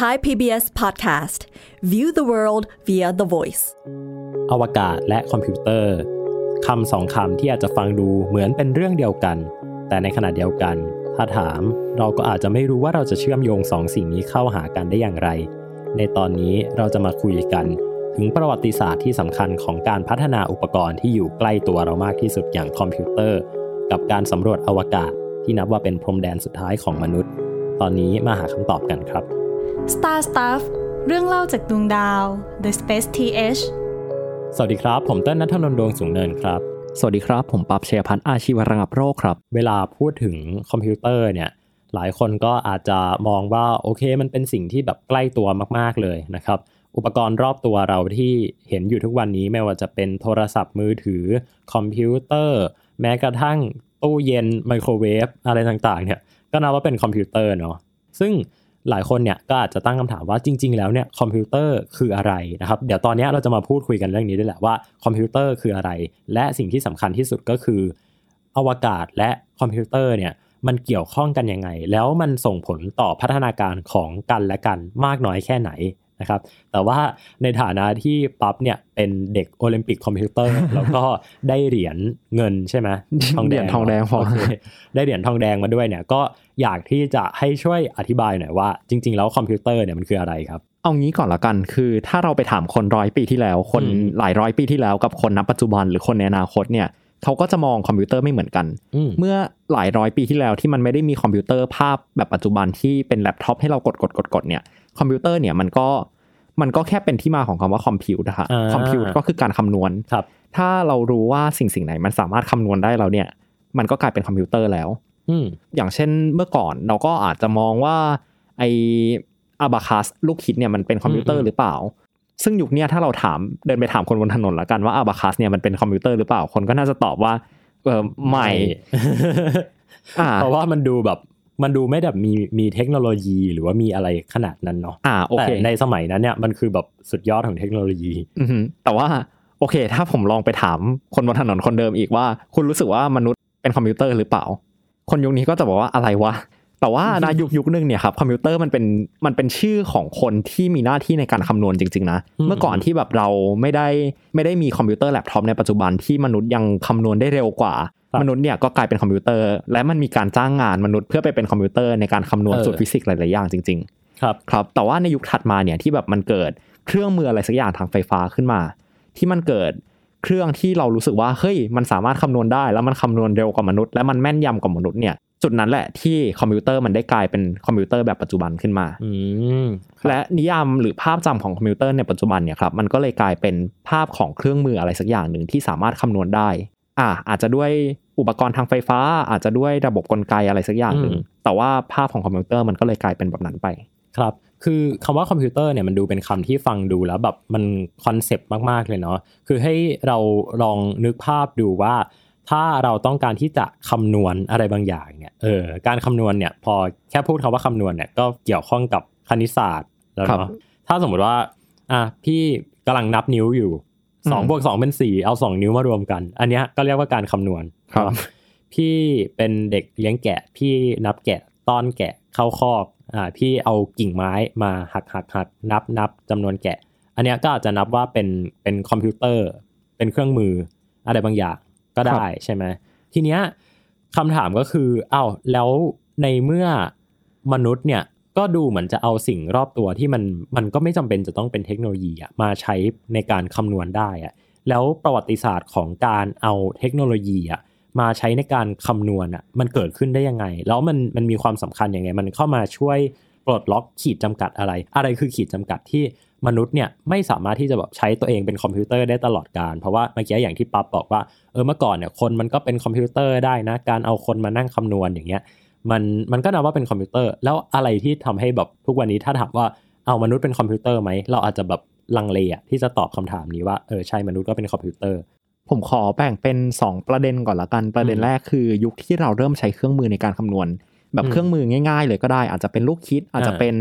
[0.00, 1.40] Thai PBS podcast
[1.92, 3.64] view the world via the voice
[4.52, 5.98] อวกาศและคอมพิวเตอร์
[6.66, 9.36] คำสองคำที่อาจจะฟังดูเหมือนเป็นเรื่องเดียวกัน
[9.88, 10.76] แต่ในขณะเดียวกัน
[11.16, 11.60] ถ้าถาม
[11.98, 15.28] เราก็อาจจะไม่รู้ว่าเราจะเชื่อมโยงสองสิ่งนี้เข้าหากันได้อย่างไร
[15.96, 17.66] ในตอนนี้เราจะมาคุยกัน
[18.16, 23.40] ถึงประวัติศาสตร์ที่สำคัญของการพัฒนาอุปกรณ์ที่อยู่ใกล้ตัวเรามากที่สุดอย่างคอมพิวเตอร์
[23.90, 25.12] กับการสำรวจอวกาศ
[25.44, 27.32] ที่นับว่าเป็นพรมแดนสุดท้ายของมนุษย์
[27.80, 29.26] ตอนนี้มาหาคำตอบกันครับ
[29.88, 30.62] Star Stuff
[31.06, 32.24] เรื่องเล่าจากดวงดาว
[32.64, 33.60] The Space TH
[34.56, 36.60] สวัสดีครับ ผมเต้นนัทนนท์ดวงสูงเนินครับ
[36.98, 40.36] สวัสดีครับ ผมปับเชียพันธ์อาชีวระงับโรคครับ เวลาพูดถึง
[40.70, 41.50] คอมพิวเตอร์เนี่ย
[41.94, 42.98] หลายคนก็อาจจะ
[43.28, 45.48] มองว่าโอเค มันเป็นสิ่งที่แบบใกล้ตัว
[45.78, 46.58] มากๆเลยนะครับ
[46.96, 48.34] อุปกรณ์รอบตัวเราที่
[48.68, 51.24] เห็นอยู่ทุกวันนี้ไม่ว่าจะเป็นโทรศัพท์มือถือ
[51.72, 52.60] คอมพิวเตอร์
[53.00, 53.58] แม้กระทั่ง
[54.02, 56.18] ตู้เย็นไมโครเวฟอะไรต่างๆเนี่ย
[56.52, 57.76] ก็นับว่าเป็นคอมพิวเตอร์เนาะ
[58.20, 58.32] ซึ่ง
[58.90, 65.90] หลายคนเนี่ยก็อาจจะตั้งคำถามว่าจริง ๆ แล้วเนี่ยคอมพิวเตอร์คืออะไรนะครับ เดี๋ยวตอนนี้เราจะมาพูดคุยกันเรื่องนี้ด้วยแหละว่าคอมพิวเตอร์คืออะไร
[66.34, 67.82] และสิ่งที่สำคัญที่สุดก็คือ
[68.56, 70.32] อวกาศและคอมพิวเตอร์เนี่ย
[70.66, 75.70] มันเกี่ยวข้องกันยังไง แล้วมันส่งผลต่อพัฒนาการของกันและกันมากน้อยแค่ไหน
[76.20, 76.40] นะครับ
[76.72, 76.98] แต่ว่า
[77.42, 81.04] ในฐานะที่ปั๊บเนี่ยเป็นเด็กโอลิมปิกคอมพิวเตอร์ แล้วก็
[81.48, 81.96] ได้เหรียญ
[82.36, 82.88] เงินใช่ไหม
[83.48, 84.36] เหรียญทองแดงพอโอเค
[84.94, 86.20] ได้เหรียญทองแดงมาด้วยเนี่ยก็
[86.62, 96.88] อยากที่จะให้ช่วยอธิบายหน่อยว่า จริง ๆ แล้วคอมพิวเตอร์เนี่ยมันคืออะไรครับเอางี้ก่อนละกันคือถ้าเราไปถามคนร้อยปีที่แล้ว คนอืมหลายร้อยปีที่แล้วกับคนณปัจจุบันหรือคนในอนาคตเนี่ย
[97.24, 99.36] เขาก็จะมองคอมพิวเตอร์ไม่เหมือนกันอืมเมื่อ
[99.72, 104.62] หลายร้อยปีที่แล้วที่มันไม่ได้มีคอมพิวเตอร์ภาพแบบปัจจุบันที่เป็นแล็ปท็อปให้เรากดกดกดกดเนี่ย
[104.98, 105.88] คอมพิวเตอร์เนี่ยมันก็
[106.60, 110.24] มันก็แค่เป็นที่มาของคำว่า compute นะคะอ่า compute ก็คือการคำนวณครับ
[110.56, 113.26] ถ้าเรารู้ว่าสิ่งสิ่งไหนมันสามารถคำนวณได้แล้วเนี่ย
[113.78, 114.88] มันก็กลายเป็นคอมพิวเตอร์แล้ว
[115.30, 117.96] อืมอย่างเช่นเมื่อก่อนเราก็อาจจะมองว่า
[118.58, 118.62] ไอ
[119.60, 121.74] abacus ลูกคิดเนี่ยมันเป็นคอมพิวเตอร์อืมหรือเปล่า
[122.42, 127.32] ซึ่งยุคเนี้ยถ้าเราถามเดินไปถามคนบนถนนละกันว่า abacus เนี่ยมันเป็นคอมพิวเตอร์หรือเปล่าคนก็น่าจะตอบว่า
[127.84, 128.48] เออไม่
[130.20, 131.18] อ่าเพราะว่ามันดูแบบ
[131.62, 139.06] มันดูไม่แบบมีมีเทคโนโลยีหรือว่ามีอะไรขนาดนั้นเนาะอ่าโอเคแต่ในสมัยนั้นเนี่ยมันคือแบบสุดยอดของเทคโนโลยีอือฮึแต่ว่า
[139.58, 140.78] โอเค ถ้าผมลองไปถาม
[141.14, 144.44] คนบนถนนคนเดิมอีกว่า คุณรู้สึกว่ามนุษย์เป็นคอมพิวเตอร์หรือเปล่า
[145.10, 146.32] คนยุคนี้ก็จะบอกว่าอะไรวะ
[146.80, 148.84] แต่ว่าในยุคยุคนึงเนี่ยครับคอมพิวเตอร์มันเป็น
[149.26, 153.28] มันเป็นชื่อของคนที่มีหน้าที่ในการคำนวณจริงๆนะอืมเมื่อก่อนที่แบบเรา
[153.60, 153.88] ไม่ได้
[154.34, 157.74] ไม่ได้มีคอมพิวเตอร์แล็ปท็อปในปัจจุบันที่มนุษย์ยังคำนวณได้เร็วกว่า
[158.20, 166.50] มนุษย์เนี่ยก็กลายเป็นคอมพิวเตอร์ และมันมีการจ้างงานมนุษย์เพื่อไปเป็นคอมพิวเตอร์ในการคำนวณสูตรฟิสิกส์หลายๆอย่างจริง ๆ ครับครับ แต่ว่าในยุคถัดมาเนี่ยที่แบบมันเกิด
[166.86, 168.60] เครื่องมืออะไรสักอย่างทางไฟฟ้าขึ้นมา
[169.16, 169.72] ที่มันเกิด
[170.24, 179.10] เครื่องที่เรารู้สึกว่าเฮ้ยมันสามารถคำนวณได้ แล้วมันคำนวณเร็วกว่ามนุษย์และมันแม่นยำกว่ามนุษย์เนี่ย จุดนั้นแหละที่คอมพิวเตอร์มันได้กลายเป็นคอมพิวเตอร์แบบปัจจุบันขึ้นมาอื
[179.64, 179.66] ม
[180.06, 183.54] และนิยามหรือภาพจำของคอมพิวเตอร์ในปัจจุบันเนี่ยครับมันก็เลยกลายเป็น
[183.88, 186.48] ภาพของเครื่องมืออะไรสักอย่างหนึ่งที่สามารถคำนวณได้
[186.98, 187.70] อ่าอาจจะด้วย
[188.18, 188.98] อุปกรณ์ทางไฟฟ้า
[189.30, 193.66] อาจจะด้วยระบบกลไกอะไรสักอย่างหนึ่งอืมแต่ว่าภาพของคอมพิวเตอร์มันก็เลยกลายเป็นแบบนั้นไป
[194.16, 194.32] ครับ
[194.64, 197.64] คือคำว่าคอมพิวเตอร์เนี่ยมันดูเป็นคำที่ฟังดูแล้วแบบมัน
[198.04, 199.18] คอนเซปต์มากๆเลยเนาะ
[199.48, 199.74] คือให้
[200.06, 200.18] เรา
[200.62, 201.94] ลองนึกภาพดูว่า
[202.50, 206.74] ถ้าเราต้องการที่จะคำนวณอะไรบางอย่างเนี่ยเออการคำนวณเนี่ยพอ
[207.10, 210.52] แค่พูดคำว่าคำนวณเนี่ยก็เกี่ยวข้องกับคณิตศาสตร์แล้วครัเนาะบ
[210.88, 211.36] ถ้าสมมติว่า
[211.92, 212.40] อะพี่
[212.86, 213.72] กำลังนับนิ้วอยู่
[214.32, 218.14] สองอืมบวกสองเป็นสี่เอาสองนิ้วมารวมกัน อันเนี้ยก็เรียกว่าการคำนวณครับเนาะ
[218.74, 218.96] พี่
[219.36, 220.74] เป็นเด็กเลี้ยงแกะ พี่
[221.06, 222.84] นับแกะต้อนแกะเข้าคอก
[223.14, 224.32] อ่าพี่เอากิ่งไม้
[224.62, 226.78] มาหักหักหักนับนับจำนวนแกะ
[227.16, 228.28] อันเนี้ยก็อาจจะนับว่าเป็น
[228.62, 229.46] เป็นคอมพิวเตอร์
[229.96, 230.52] เป็นเครื่องมือ
[231.06, 231.56] อะไรบางอย่าง
[232.00, 232.64] ก็ได้ใช่ไหม
[233.12, 233.40] ทีเนี้ย
[234.16, 235.68] คำถามก็คืออ้าวแล้ว
[236.22, 236.66] ในเมื่อ
[237.52, 238.02] มนุษย์เนี่ย
[238.38, 240.22] ก็ดูเหมือนจะเอาสิ่งรอบตัวที่มัน
[240.56, 242.74] มันก็ไม่จำเป็นจะต้องเป็นเทคโนโลยีอะมาใช้
[243.14, 244.32] ในการคำนวณได้อะ
[244.68, 247.60] แล้วประวัติศาสตร์ของการเอาเทคโนโลยีอะ
[248.00, 252.98] มาใช้ในการคำนวณอะมันเกิดขึ้นได้ยังไง แล้วมันมันมีความสำคัญยังไง มันเข้ามาช่วย
[253.46, 256.02] ปลดล็อกขีดจำกัดอะไร อะไรคือขีดจำกัดที่
[256.46, 261.20] มนุษย์เนี่ยไม่สามารถที่จะแบบใช้ตัวเองเป็นคอมพิวเตอร์ได้ตลอดการ เพราะว่าเมื่อกี้อย่างที่ปั๊บบอกว่า
[261.52, 265.42] เออเมื่อก่อนเนี่ยคนมันก็เป็นคอมพิวเตอร์ได้นะ การเอาคนมานั่งคำนวณอย่างเงี้ย
[265.90, 266.02] มัน
[266.32, 269.66] มันก็นับว่าเป็นคอมพิวเตอร์ แล้วอะไรที่ทำให้แบบทุกวันนี้ถ้าถามว่า
[270.06, 271.80] เอามนุษย์เป็นคอมพิวเตอร์ไหมเราอาจจะแบบ
[272.16, 275.20] ลังเลอะที่จะตอบคำถามนี้ว่าเออใช่มนุษย์ก็เป็นคอมพิวเตอร์
[275.70, 280.68] ผมขอแบ่งเป็น 2 ประเด็นก่อนละกันประเด็นอืมแรกคือ ยุคที่เราเริ่มใช้เครื่องมือในการคำนวณ
[281.14, 283.74] แบบอืมเครื่องมือง่าย ๆ เลยก็ได้ อาจจะเป็นลูกคิดอาจจะอ่าเป็น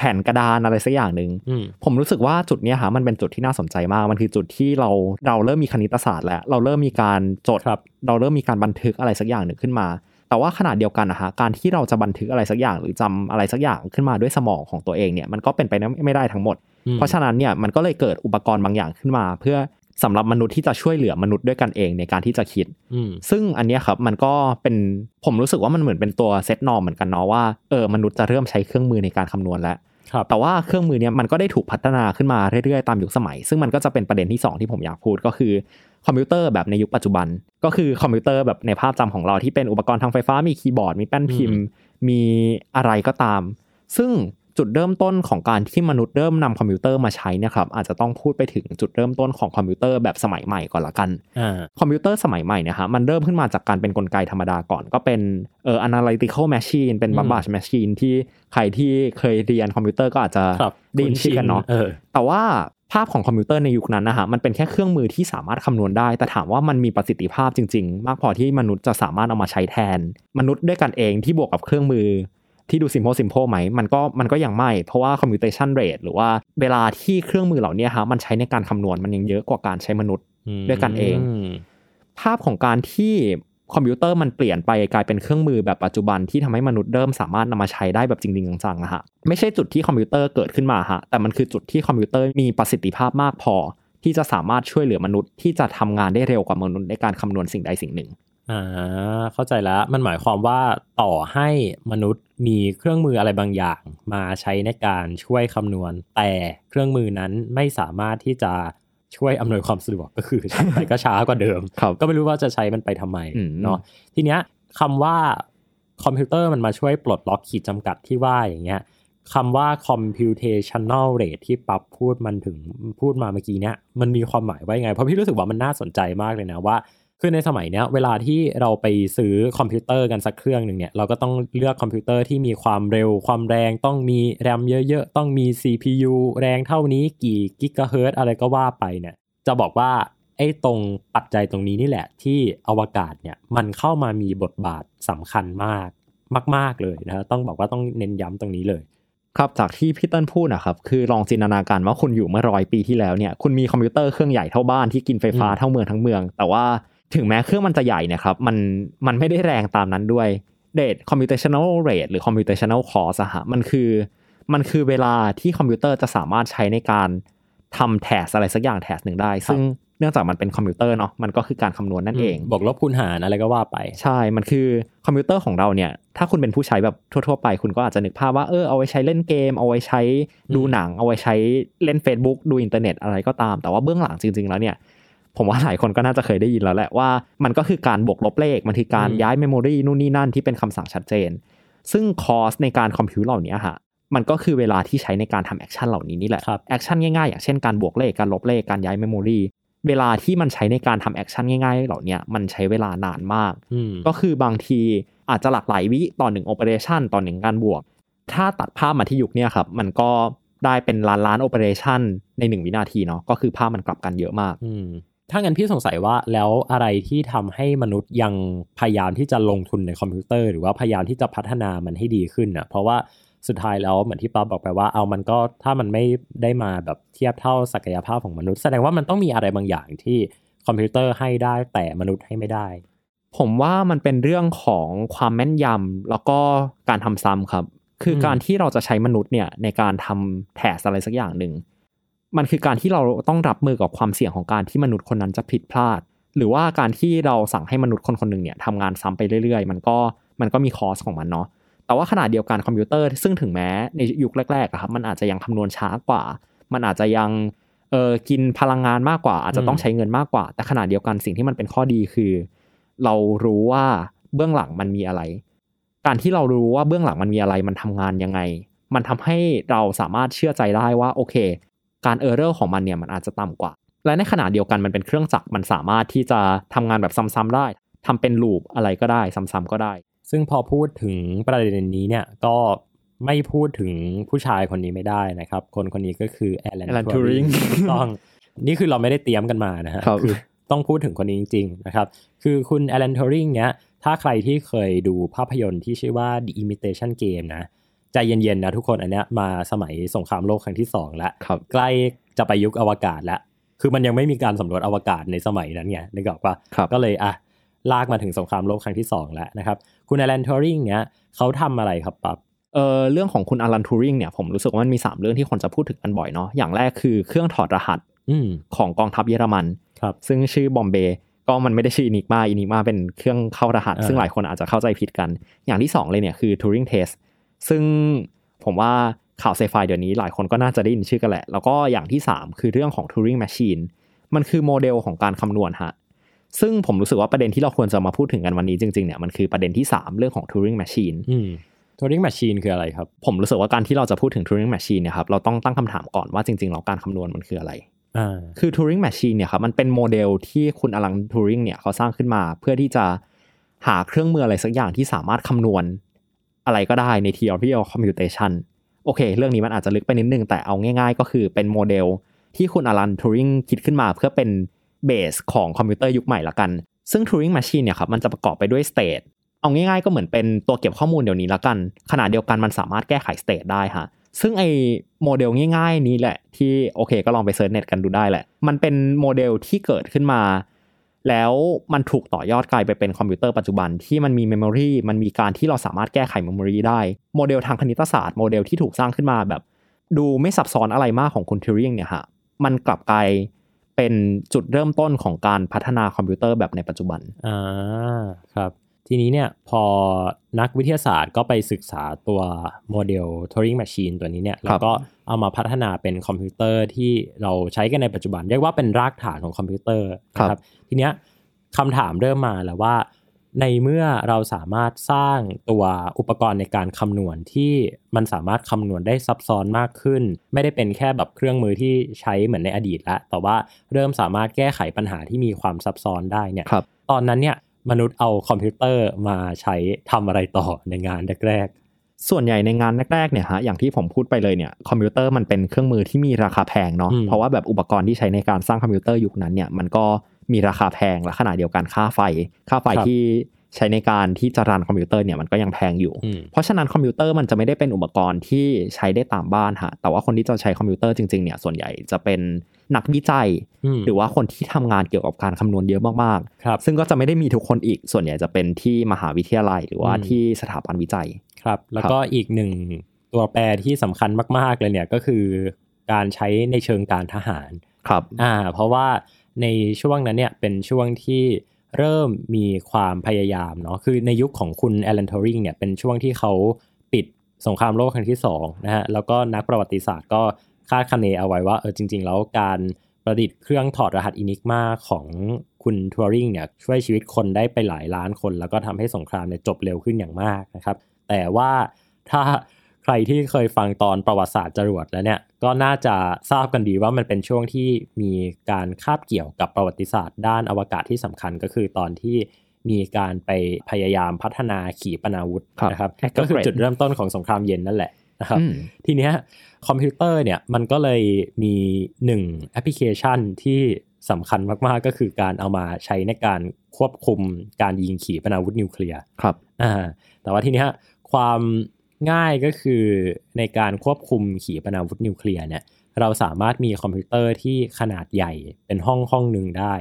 [0.00, 4.90] แผ่นกระดานอะไรสักอย่างหนึ่งอืมผมรู้สึกว่าจุดเนี้ยฮะมันเป็นจุดที่น่าสนใจมาก มันคือจุดที่เรา
[5.26, 9.86] เราเริ่มมีคณิตศาสตร์ แล้วเราเริ่มมีการจดครับเราเริ่มมีการบันทึกอะไรสักอย่างหนึ่งขึ้นมา
[10.28, 15.74] แต่ว่าขนาดเดียวกันนะฮะการที่เราจะบันทึกอะไรสักอย่าง หรือจำอะไรสักอย่างขึ้นมาด้วยสมองของตัวเองเนี่ยมันก็เป็นไป
[16.04, 16.56] ไม่ได้ทั้งหมด
[16.86, 19.56] อืมเพราะฉะนั้นเนี่ยมันก็เลยเกิดอุปกรณ์บางอย่างขึ้นมา เพื่อ
[20.04, 24.32] สำหรับมนุษย์ที่จะช่วยเหลือมนุษย์ด้วยกันเองในการที่จะคิดอืมซึ่งอันเนี้ยครับมันก็
[24.62, 24.76] เป็น
[25.24, 29.80] ผมรู้สึกว่ามันเหมือนเป็นตัวเซตนอร์มเหมือนกันเนาะว่าเออมนุษย์จะเริ่มใช้เครื่องมือในการคำนวณแล้วครับ
[30.28, 35.52] แต่ว่าเครื่องมือเนี้ยมันก็ได้ถูกพัฒนาขึ้นมาเรื่อยๆตามยุคสมัย ซึ่งมันก็จะเป็นประเด็นที่ 2 ที่ผมอยากพูดก็คือ
[36.06, 37.26] คอมพิวเตอร์แบบในยุคปัจจุบัน
[37.64, 41.60] ก็คือคอมพิวเตอร์แบบในภาพจำของเราที่เป็นอุปกรณ์ทางไฟฟ้ามีคีย์บอร์ดมีแป้นพิมพ์
[42.08, 42.22] มี
[42.76, 43.42] อะไรก็ตาม
[43.96, 44.10] ซึ่ง
[44.58, 51.08] จุดเริ่มต้นของการที่มนุษย์เริ่มนำคอมพิวเตอร์มาใช้เนะครับอาจจะต้องพูดไปถึงจุดเริ่มต้นของคอมพิวเตอร์แบบสมัยใหม่ก่อนละกัน
[51.38, 55.20] อ่าคอมพิวเตอร์สมัยใหม่เนะฮะมันเริ่มขึ้นมาจากการเป็นกลไกธรรมดาก่อนก็เป็น
[55.64, 58.14] เอ่อ analytical machine เป็นอืม babbage machine ที่
[58.52, 62.42] ใครที่เคยเรียนคอมพิวเตอร์ก็อาจจะครับได้ยินชื่อกันเนาะเออแต่ว่า
[62.92, 69.98] ภาพของคอมพิวเตอร์ในยุคนั้นนะฮะมันเป็นแค่เครื่องมือที่สามารถคำนวณได้ แต่ถามว่ามันมีประสิทธิภาพจริง ๆ มากพอที่มนุษย์จะสามารถเอามาใช้แทน
[70.38, 72.06] มนุษย์ด้วยกันเองที่บวกกับเครื่องมือ
[72.70, 76.28] ที่ดู simple simple ไหมมันก็มันก็ยังไม่ เพราะว่า computation rate หรือว่า
[76.60, 80.26] เวลาที่เครื่องมือเหล่านี้ฮะมันใช้ในการคำนวณมันยังเยอะกว่าการใช้มนุษย์
[80.68, 81.52] ด้วยกันเอง
[82.20, 83.14] ภาพของการที่
[83.74, 93.56] คอมพิวเตอร์มันเปลี่ยนไปกลายเป็นเครื่องมือแบบปัจจุบันที่ทำให้มนุษย์เริ่มสามารถนำมาใช้ได้แบบจริงๆจังๆอะฮะไม่ใช่จุดที่คอมพิวเตอร์เกิดขึ้นมาฮะแต่มันคือจุดที่คอมพิวเตอร์มีประสิทธิภาพมากพอ
[94.04, 98.08] ที่จะสามารถช่วยเหลือมนุษย์ที่จะทำงานได้เร็วกว่ามนุษย์ในการคำนวณสิ่งใดสิ่งหนึ่ง
[98.50, 100.60] อ่าเข้าใจแล้วมันหมายความว่า
[101.02, 101.48] ต่อให้
[101.92, 103.80] มนุษย์มีเครื่องมืออะไรบางอย่าง
[104.12, 106.30] มาใช้ในการช่วยคำนวณ แต่
[106.68, 108.52] เครื่องมือนั้นไม่สามารถที่จะ
[109.16, 113.78] ช่วยอำนวยความสะดวกก็คือใช้ไปก็ช้ากว่าเดิมครับก็ไม่รู้ว่าจะใช้มันไปทำไมอืมเนาะ
[114.14, 114.40] ทีเนี้ย
[114.80, 115.16] คำว่า
[116.04, 118.80] คอมพิวเตอร์มันมาช่วยปลดล็อกขีดจำกัดที่ว่าอย่างเงี้ย
[119.34, 122.56] คำว่า computational rate ที่ปั๊บพูดมันถึง
[123.00, 126.76] พูดมาเมื่อกี้เนี้ยมันมีความหมายว่ายังไง เพราะพี่รู้สึกว่ามันน่าสนใจมากเลยนะว่า
[127.20, 128.86] คือในสมัยเนี้ยเวลาที่เราไป
[129.16, 139.14] ซื้อคอมพิวเตอร์กันสักเครื่องหนึ่งเนี่ยเราก็ต้องเลือกคอมพิวเตอร์ที่มีความเร็วความแรงต้องมีแรมเยอะๆ ต้องมี CPU แรงเท่านี้กี่กิกะเฮิรตซ์อะไรก็ว่าไปเนี่ย
[139.46, 139.90] จะบอกว่า
[140.36, 140.78] ไอ้ตรง
[141.14, 142.38] ปัจจัยตรงนี้นี่แหละ ที่
[142.68, 145.88] อวกาศเนี่ยมันเข้ามามีบทบาทสำคัญมาก
[146.56, 148.82] มาก ๆเลยนะฮะต้องบอกว่าต้องเน้นย้ำตรงนี้เลย
[149.38, 156.64] ครับจากที่พี่เติ้ลพูดนะครับคือลองจินตนาการว่าคุณอยู่เมื่อร้อยปีที่แล้วเนี่ยคุณมีคอมพิวเตอร์เครื่องใหญ่เท่าบ้านที่กินไฟฟ้าอืมเท่าเมืองทั้งเมือง แต่ว่า
[157.14, 158.56] ถึงแม้เครื่องมันจะใหญ่เนะครับมัน
[159.06, 160.28] มันไม่ได้แรงตามนั้นด้วย
[160.78, 163.90] rate computational rate หรือ computational cost อะฮะมันคือ
[164.52, 167.08] มันคือเวลาที่คอมพิวเตอร์จะสามารถใช้ในการ
[167.78, 169.60] ทำ task อะไรสักอย่าง task หนึ่งได้ ซึ่ง
[169.98, 174.66] เนื่องจากมันเป็นคอมพิวเตอร์เนาะมันก็คือการคำนวณนั่นเอง บวกลบคูณหารอะไรก็ว่าไป ใช่ มันคือ
[175.06, 180.00] คอมพิวเตอร์ของเราเนี่ย ถ้าคุณเป็นผู้ใช้แบบทั่วๆไป คุณก็อาจจะนึกภาพว่าเออเอาไว้ใช้เล่นเกม เอาไว้ใช้
[180.54, 181.34] ดูหนัง เอาไว้ใช้
[181.84, 184.74] เล่น Facebook ดูอินเทอร์เน็ตอะไรก็ตาม แต่ว่าเบื้องหลังจริง ๆ แล้วเนี่ย
[185.36, 187.08] ผมว่าหลายคนก็น่าจะเคยได้ยินแล้วแหละว่า
[187.44, 191.30] มันก็คือการบวกลบเลขมันคือการอืมย้าย memory นู่นนี่นั่นที่เป็นคำสั่งชัดเจน
[191.92, 193.76] ซึ่ง cost ในการ compute เหล่านี้ฮะ
[194.14, 199.40] มันก็คือเวลาที่ใช้ในการทำ action เหล่านี้นี่แหละครับ action ง่ายๆอย่างเช่นการบวกเลขการลบเลขการย้าย memory
[199.86, 204.80] เวลาที่มันใช้ในการทำ action ง่ายๆ เหล่าเนี้ยมันใช้เวลานานมากอืมก็คือบางที
[205.30, 207.82] อาจจะหลากหลายวิต่อหนึ่ง operation ต่อหนึ่งการบวก
[208.32, 210.10] ถ้าตัดภาพมาที่ยุคเนี้ยครับ มันก็
[210.64, 212.00] ได้เป็นล้านล้าน operation
[212.38, 214.86] ในหนึ่งวินาทีเนาะก็คือภาพมันกลับกันเยอะมากอืม
[215.30, 218.34] ถ้างั้นพี่สงสัยว่าแล้วอะไรที่ทำให้มนุษย์ยัง
[218.78, 222.96] พยายามที่จะลงทุนในคอมพิวเตอร์หรือว่าพยายามที่จะพัฒนามันให้ดีขึ้นอะเพราะว่า
[223.48, 226.04] สุดท้ายแล้วเหมือนที่ป๊าบอกไปว่าเอามันก็ถ้ามันไม่
[226.42, 230.18] ได้มาแบบเทียบเท่าศักยภาพของมนุษย์ แสดงว่ามันต้องมีอะไรบางอย่างที่
[230.66, 232.66] คอมพิวเตอร์ให้ได้แต่มนุษย์ให้ไม่ได้
[233.36, 236.38] ผมว่ามันเป็นเรื่องของความแม่นยำแล้วก็
[236.88, 237.64] การทำซ้ำครับ
[238.02, 241.52] คือการที่เราจะใช้มนุษย์เนี่ยในการทำแทสอะไรสักอย่างหนึ่ง
[242.36, 246.00] มันคือการที่เราต้องรับมือกับความเสี่ยงของการที่มนุษย์คนนั้นจะผิดพลาด
[246.36, 249.96] หรือว่าการที่เราสั่งให้มนุษย์คนคนหนึ่งเนี่ยทำงานซ้ำไปเรื่อยๆ มันก็
[250.40, 251.46] มันก็มีคอสของมันเนาะ
[251.86, 256.22] แต่ว่าขนาดเดียวกันคอมพิวเตอร์ซึ่งถึงแม้ในยุคแรกๆอะครับมันอาจจะยังคำนวณช้ากว่า
[256.72, 257.30] มันอาจจะยัง
[257.90, 262.32] เออกินพลังงานมากกว่า อาจจะต้องใช้เงินมากกว่า แต่ขนาดเดียวกันสิ่งที่มันเป็นข้อดีคือ
[263.04, 263.84] เรารู้ว่า
[264.34, 265.22] เบื้องหลังมันมีอะไร
[266.06, 268.40] การที่เรารู้ว่าเบื้องหลังมันมีอะไร มันทำงานยังไง
[268.94, 269.38] มันทำให้
[269.70, 271.34] เราสามารถเชื่อใจได้ว่าโอเค
[272.06, 273.72] การ error ของมันเนี่ยมันอาจจะต่ำกว่า
[274.06, 276.40] และในขณะเดียวกันมันเป็นเครื่องจักรมันสามารถที่จะ
[276.74, 277.66] ทำงานแบบซ้ำๆได้
[278.06, 279.92] ทำเป็น loop อะไรก็ได้ซ้ำๆก็ได้
[280.30, 281.16] ซึ่งพอพูดถึง
[281.46, 282.56] ประเด็นนี้เนี่ยก็
[283.26, 283.92] ไม่พูดถึง
[284.28, 288.08] ผู้ชายคนนี้ไม่ได้นะครับ คนคนนี้ก็คือแอลเลน Alan ทูริง Turing ต้อง
[288.66, 290.26] นี่คือเราไม่ได้เตรียมกันมานะฮะครับอ
[290.70, 292.06] ต้องพูดถึงคนนี้จริงๆนะครับ
[292.42, 293.70] คือคุณ Alan Turing เนี่ย
[294.04, 297.64] ถ้าใครที่เคยดูภาพยนตร์ที่ชื่อว่า The Imitation Game นะ
[298.12, 301.88] ใจเย็นๆนะทุกคนอันเนี้ยมาสมัยสงครามโลกครั้งที่สองแล้วครับใกล้
[302.38, 303.40] จะไปยุคอวกาศแล้ว
[303.80, 307.32] คือมันยังไม่มีการสำรวจอวกาศในสมัยนั้นไงนึกออกปะครับก็เลยอะ
[307.92, 309.76] ลากมาถึงสงครามโลกครั้งที่ 2 แล้วนะครับ
[310.08, 311.04] คุณอ l ลนทอริงเนี่ย
[311.36, 312.38] เขาทำอะไรครับปั๊บ
[312.74, 317.98] เออเรื่องของคุณอลันทูริงเนี่ยผมรู้สึกว่ามันมี 3 เรื่องที่คนจะพูดถึงกันบ่อยเนาะอย่างแรกคือเครื่องถอดรหัส
[318.30, 319.66] อืมของกองทัพเยอรมัน
[320.00, 321.16] ครับซึ่งชื่อ Bombe
[321.48, 325.28] ก็มันไม่ได้ชื่อ Enigma Enigma เป็นเครื่องเข้ารหัสอ่าซึ่งหลายคนอาจจะเข้าใจผิดกัน
[325.66, 327.12] อย่างที่ 2 เลยเนี่ยคือ Turing Test
[327.68, 327.82] ซึ่ง
[328.64, 328.92] ผมว่า
[329.42, 333.80] ข่าวไซไฟเดี๋ยวนี้หลายคนก็น่าจะได้ยินชื่อกันแหละ แล้วก็อย่างที่ 3 คือเรื่องของ Turing Machine
[334.34, 335.92] มันคือโมเดลของการคำนวณฮะ
[336.60, 341.48] ซึ่งผมรู้สึกว่าประเด็นที่เราควรจะมาพูดถึงกันวันนี้จริงๆเนี่ยมันคือประเด็นที่ 3 เรื่องของ Turing Machine อืม
[341.98, 347.72] ท u ริงแมชชีนคืออะไรครับ ผมรู้สึกว่าการที่เราจะพูดถึง Turing Machine เนี่ยครับเราต้องตั้งคำถามก่อนว่าจริงๆแล้วการคำนวณมันคืออะไร
[348.18, 353.04] อ่าคือ Turing Machine เนี่ยครับมันเป็นโมเดลที่คุณ Alan Turing เนี่ยเขาสร้างขึ้นมา เพื่อที่จะ
[353.86, 355.84] หาเครื่องมืออะไรสักอย่างที่สามารถคำนวณ
[356.66, 358.52] อะไรก็ได้ใน theory of computation
[359.04, 362.06] โอเค เรื่องนี้มันอาจจะลึกไปนิดนึง แต่เอาง่ายๆ ก็คือเป็นโมเดล
[362.56, 364.48] ที่คุณ Alan Turing คิดขึ้นมาเพื่อเป็น
[365.06, 366.70] base ของคอมพิวเตอร์ยุคใหม่ละกัน
[367.10, 369.24] ซึ่ง Turing Machine เนี่ยครับมันจะประกอบไปด้วย state
[369.60, 371.76] เอาง่ายๆ ก็เหมือนเป็นตัวเก็บข้อมูลเดี๋ยวนี้ละกัน
[372.10, 374.06] ขณะเดียวกันมันสามารถแก้ไข state ได้ฮะ
[374.40, 374.62] ซึ่งไอ
[375.24, 380.40] โมเดลง่ายๆ นี้แหละที่โอเค ก็ลองไป search เน็ตกันดูได้แหละ มันเป็นโมเดลที่เกิดขึ้นมา
[381.28, 381.52] แล้ว
[381.92, 387.00] มันถูกต่อยอดกลายไปเป็นคอมพิวเตอร์ปัจจุบันที่มันมี memory มันมีการที่เราสามารถแก้ไข memory ได้
[387.36, 389.62] โมเดลทางคณิตศาสตร์โมเดลที่ถูกสร้างขึ้นมาแบบ
[390.18, 392.24] ดูไม่ซับซ้อนอะไรมากของคุณ Turing เนี่ยฮะ
[392.64, 393.28] มันกลับกลาย
[393.96, 394.12] เป็น
[394.54, 398.22] จุดเริ่มต้นของการพัฒนาคอมพิวเตอร์แบบในปัจจุบันอ่า
[398.54, 398.70] ครับ
[399.08, 399.82] ทีนี้เนี่ยพอ
[400.60, 402.40] นักวิทยาศาสตร์ก็ไปศึกษาตัว
[402.90, 404.90] โมเดล Turing Machine ตัวนี้เนี่ยแล้วก็
[405.28, 411.12] เอามาพัฒนาเป็นคอมพิวเตอร์ที่เราใช้กันในปัจจุบัน เรียกว่าเป็นรากฐานของคอมพิวเตอร์นะคครัรับบทีเนี้ย
[411.76, 412.96] คำถามเริ่มมาแล้วว่า
[413.60, 415.38] ในเมื่อเราสามารถสร้าง
[415.70, 415.84] ตัว
[416.18, 417.72] อุปกรณ์ในการคำนวณที่
[418.16, 423.56] มันสามารถคำนวณได้ซับซ้อนมากขึ้น ไม่ได้เป็นแค่แบบเครื่องมือที่ใช้เหมือนในอดีตแล้วแต่ว่า
[423.92, 427.56] เริ่มสามารถแก้ไขปัญหาที่มีความซับซ้อนได้เนี่ยครับตอนนั้นเนี่ย
[427.90, 429.76] มนุษย์เอาคอมพิวเตอร์มาใช้
[430.10, 431.68] ทำอะไรต่อในงานแรก
[432.30, 440.04] ส่วนใหญ่ในงานแรกๆเนี่ยฮะอย่างที่ผมพูดไปเลยเนี่ยคอมพิวเตอร์มันเป็นเครื่องมือที่มีราคาแพงเนาะอืมเพราะว่าแบบอุปกรณ์ที่ใช้ในการสร้างคอมพิวเตอร์ยุคนั้นเนี่ยมันก็
[440.52, 442.20] มีราคาแพงและขณะเดียวกันค่าไฟ
[442.70, 443.20] ค่าไฟที่
[443.76, 452.40] ใช้ในการที่จะ run คอมพิวเตอร์เนี่ยมันก็ยังแพงอยู่ๆอืมเพราะฉะนั้นคอมพิวเตอร์มันจะไม่ได้เป็นอุปกรณ์ที่ใช้ได้ตามบ้านฮะแต่ว่าคนที่จะใช้คอมพิวเตอร์จริงๆเนี่ยส่วนใหญ่จะเป็น
[452.96, 453.48] นักวิจัย
[453.84, 461.28] อืมหรือว่าคนที่ทำงานเกี่ยวกับการคำนวณเยอะมากครับๆซึ่งก็จะไม่ได้มีทุกคนอีก ส่วนใหญ่จะเป็นที่มหาวิทยาลัยหรือว่าอืมที่สถาบันวิจัย
[461.62, 462.70] ครับ แล้วก็อีกหนึ่ง
[463.32, 465.44] ตัวแปรที่สำคัญมากๆเลยเนี่ยก็คือ
[466.12, 467.70] การใช้ในเชิงการทหาร
[468.08, 469.06] ครับอ่าเพราะว่า
[469.62, 469.66] ใน
[470.00, 471.42] ช่วงนั้นเนี่ยเป็นช่วงที่
[471.98, 476.52] เริ่มมีความพยายามเนาะคือในยุคของคุณแอลันทอริงเนี่ยเป็นช่วงที่เขา
[477.12, 477.26] ปิด
[477.66, 480.42] สงครามโลกครั้งที่สองนะฮะแล้วก็นักประวัติศาสตร์ก็
[480.90, 482.78] คาดคะเนเอาไว้ว่าเออจริง ๆ แล้วการ
[483.24, 485.26] ประดิษฐ์เครื่องถอดรหัสอินิกมาของ
[485.84, 490.96] คุณทัวริงเนี่ยช่วยชีวิตคนได้ไปหลายล้านคน แล้วก็ทำให้สงครามเนี่ยจบเร็วขึ้นอย่างมากนะครับ
[491.28, 491.70] แต่ว่า
[492.30, 492.42] ถ้า
[493.04, 496.16] ใครที่เคยฟังตอนประวัติศาสตร์จรวดแล้วเนี่ยก็น่าจะ
[496.50, 497.88] ทราบกันดีว่ามันเป็นช่วงที่
[498.20, 498.32] มี
[498.70, 502.36] การคาบเกี่ยวกับประวัติศาสตร์ ด้านอวกาศที่สำคัญก็คือตอนที่
[502.90, 503.50] มีการไป
[503.90, 508.72] พยายามพัฒนาขีปนาวุธครับนะครับ Hacker ก็คือ Grade จุดเริ่มต้นของสงครามเย็นนั่นแหละนะครับอืม
[509.06, 509.32] ทีเนี้ย
[509.86, 511.22] คอมพิวเตอร์เนี่ยมันก็เลย
[511.62, 511.74] มี
[512.26, 512.42] หนึ่ง
[512.72, 513.80] แอปพลิเคชันที่
[514.30, 516.60] สำคัญมาก ๆ ก็คือการเอามาใช้ในการ
[516.96, 517.40] ควบคุม
[517.82, 519.92] การยิงขีปนาวุธนิวเคลียร์ครับอ่า
[520.42, 520.88] แต่ว่าทีเนี้ย
[521.32, 521.60] ความ
[522.30, 523.04] ง่ายก็คือ
[523.58, 525.82] ในการควบคุมขีปนาวุธนิวเคลียร์เนี่ย
[526.20, 528.52] เราสามารถมีคอมพิวเตอร์ที่ขนาดใหญ่
[528.86, 529.94] เป็นห้องห้องหนึ่งได้